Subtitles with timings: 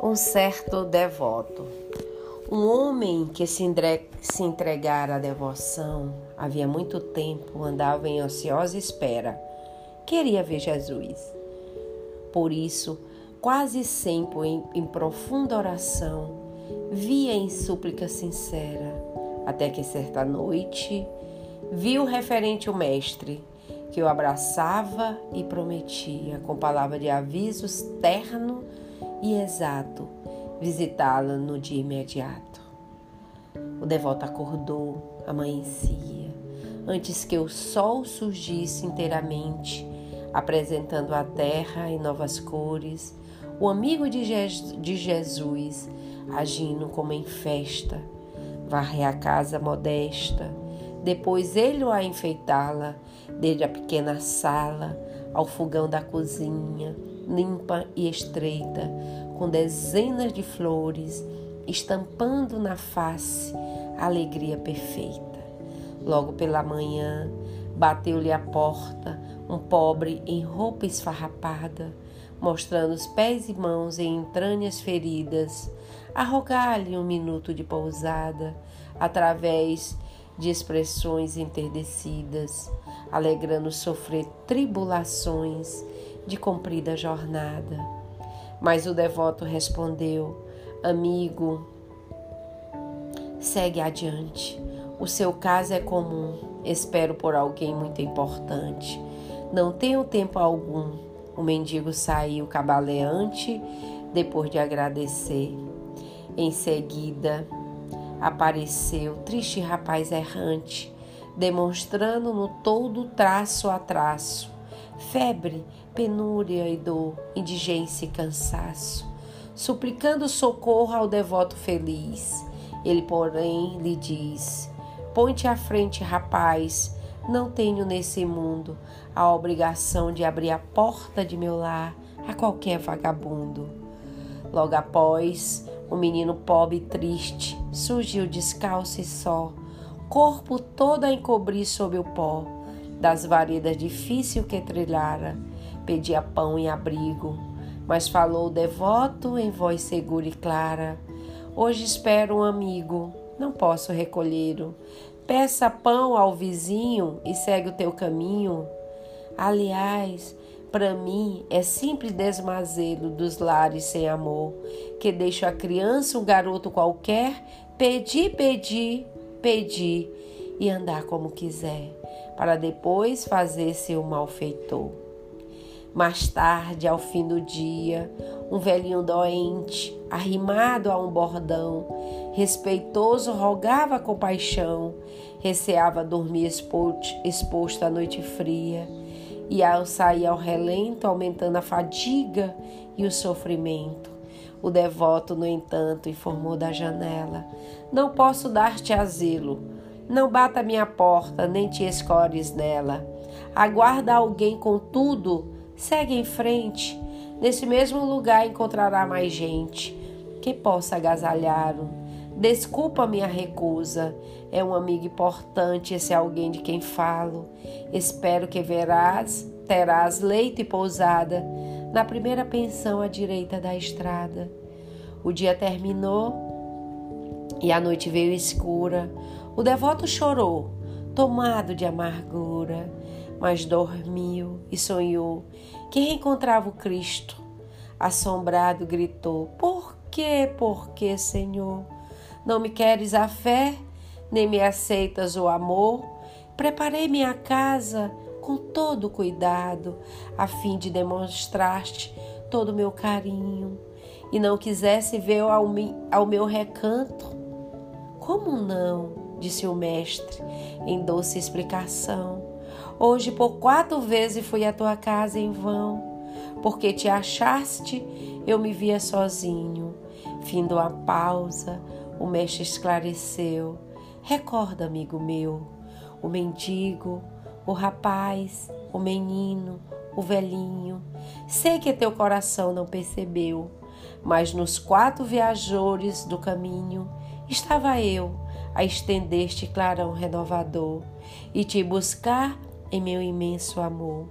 [0.00, 1.66] um certo devoto.
[2.50, 3.62] Um homem que se,
[4.40, 9.38] entregara à devoção havia muito tempo andava em ansiosa espera.
[10.06, 11.18] Queria ver Jesus.
[12.32, 12.98] Por isso,
[13.40, 16.38] quase sempre em, em profunda oração,
[16.90, 18.94] via em súplica sincera,
[19.44, 21.06] até que certa noite
[21.72, 23.42] viu referente o mestre,
[23.92, 28.64] que o abraçava e prometia, com palavra de avisos terno
[29.22, 30.08] e exato
[30.60, 32.60] visitá-la no dia imediato.
[33.80, 36.30] O devoto acordou, amanhecia,
[36.86, 39.86] antes que o sol surgisse inteiramente,
[40.32, 43.14] apresentando a terra em novas cores,
[43.60, 45.88] o amigo de, Je de Jesus
[46.36, 48.00] agindo como em festa,
[48.68, 50.50] varre a casa modesta,
[51.02, 52.96] depois ele a enfeitá-la,
[53.40, 54.98] desde a pequena sala
[55.32, 56.94] ao fogão da cozinha,
[57.28, 58.90] limpa e estreita,
[59.36, 61.24] com dezenas de flores,
[61.66, 63.54] estampando na face
[63.98, 65.38] a alegria perfeita.
[66.02, 67.30] Logo pela manhã,
[67.76, 71.92] bateu-lhe a porta um pobre em roupa esfarrapada,
[72.40, 75.70] mostrando os pés e mãos em entranhas feridas,
[76.14, 78.56] a rogar-lhe um minuto de pousada,
[78.98, 79.96] através
[80.38, 82.70] de expressões enterdecidas,
[83.10, 85.84] alegrando sofrer tribulações
[86.28, 87.78] de comprida jornada.
[88.60, 90.44] Mas o devoto respondeu:
[90.82, 91.66] Amigo,
[93.40, 94.60] segue adiante.
[95.00, 96.60] O seu caso é comum.
[96.64, 99.00] Espero por alguém muito importante.
[99.52, 101.08] Não tenho tempo algum.
[101.36, 103.60] O mendigo saiu cabaleante
[104.12, 105.56] depois de agradecer.
[106.36, 107.46] Em seguida,
[108.20, 110.92] apareceu triste rapaz errante,
[111.36, 114.57] demonstrando no todo traço a traço
[114.98, 119.06] febre, penúria e dor, indigência e cansaço,
[119.54, 122.44] suplicando socorro ao devoto feliz.
[122.84, 124.70] Ele, porém, lhe diz:
[125.14, 126.96] Põe-te à frente, rapaz,
[127.28, 128.76] não tenho nesse mundo
[129.14, 131.94] a obrigação de abrir a porta de meu lar
[132.26, 133.68] a qualquer vagabundo.
[134.52, 139.52] Logo após, o menino pobre e triste surgiu descalço e só,
[140.08, 142.57] corpo todo a encobrir sob o pó
[143.00, 145.36] das varedas difícil que trilhara,
[145.86, 147.38] pedia pão e abrigo,
[147.86, 150.98] mas falou devoto em voz segura e clara:
[151.54, 154.74] Hoje espero um amigo, não posso recolhê-lo.
[155.26, 158.66] Peça pão ao vizinho e segue o teu caminho.
[159.36, 160.34] Aliás,
[160.72, 164.54] para mim é simples desmazelo dos lares sem amor,
[164.98, 167.44] que deixa a criança, um garoto qualquer,
[167.76, 169.06] pedir, pedir,
[169.40, 170.10] pedir
[170.58, 171.92] e andar como quiser
[172.36, 174.90] para depois fazer seu malfeitor.
[175.92, 178.08] Mais tarde, ao fim do dia,
[178.50, 184.94] um velhinho doente, arrimado a um bordão, respeitoso, rogava compaixão,
[185.40, 186.46] receava dormir
[187.24, 188.86] exposto à noite fria,
[189.50, 192.54] e ao sair ao relento, aumentando a fadiga
[192.96, 194.10] e o sofrimento.
[194.62, 197.44] O devoto, no entanto, informou da janela:
[197.90, 199.77] Não posso dar-te asilo
[200.08, 203.06] não bata minha porta, nem te escores nela.
[203.54, 206.98] Aguarda alguém, contudo, segue em frente.
[207.40, 209.96] Nesse mesmo lugar encontrará mais gente
[210.40, 211.88] que possa agasalhar-o.
[212.36, 214.14] Desculpa minha recusa.
[214.50, 217.46] É um amigo importante esse alguém de quem falo.
[217.92, 221.44] Espero que verás, terás leito e pousada
[221.92, 224.50] na primeira pensão à direita da estrada.
[225.22, 226.47] O dia terminou
[227.60, 229.10] e a noite veio escura.
[229.56, 230.70] O devoto chorou,
[231.14, 232.90] tomado de amargura,
[233.40, 235.44] mas dormiu e sonhou
[235.90, 237.42] que reencontrava o Cristo.
[237.98, 241.84] Assombrado gritou: Por que, por que, Senhor?
[242.44, 243.74] Não me queres a fé,
[244.30, 246.04] nem me aceitas o amor?
[246.56, 248.10] Preparei minha casa
[248.40, 249.98] com todo cuidado,
[250.36, 252.14] a fim de demonstrar-te
[252.50, 253.78] todo o meu carinho,
[254.32, 255.66] e não quisesse ver ao,
[256.10, 257.37] ao meu recanto.
[258.28, 259.38] Como não?
[259.40, 260.36] disse o mestre,
[260.86, 262.42] em doce explicação.
[262.98, 266.26] Hoje por quatro vezes fui à tua casa em vão,
[266.62, 268.06] porque te achaste,
[268.46, 269.94] eu me via sozinho.
[270.42, 271.80] Findo a pausa,
[272.20, 273.78] o mestre esclareceu.
[274.20, 275.66] Recorda, amigo meu,
[276.20, 277.22] o mendigo,
[277.64, 279.80] o rapaz, o menino,
[280.14, 281.00] o velhinho.
[281.46, 283.70] Sei que teu coração não percebeu,
[284.22, 287.08] mas nos quatro viajores do caminho
[287.48, 288.34] estava eu
[288.74, 291.02] a estender-te clarão renovador
[291.52, 292.58] e te buscar
[292.90, 294.28] em meu imenso amor.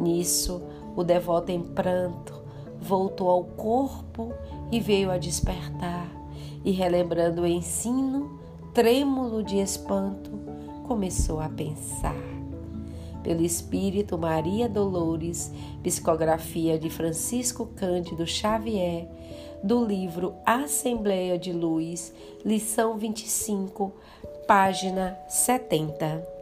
[0.00, 0.62] Nisso,
[0.96, 2.42] o devoto em pranto
[2.80, 4.32] voltou ao corpo
[4.70, 6.08] e veio a despertar,
[6.64, 8.38] e relembrando o ensino,
[8.72, 10.30] trêmulo de espanto,
[10.86, 12.43] começou a pensar.
[13.24, 15.50] Pelo Espírito Maria Dolores,
[15.82, 19.08] psicografia de Francisco Cândido Xavier,
[19.62, 22.12] do livro Assembleia de Luz,
[22.44, 23.92] lição 25,
[24.46, 26.33] página 70.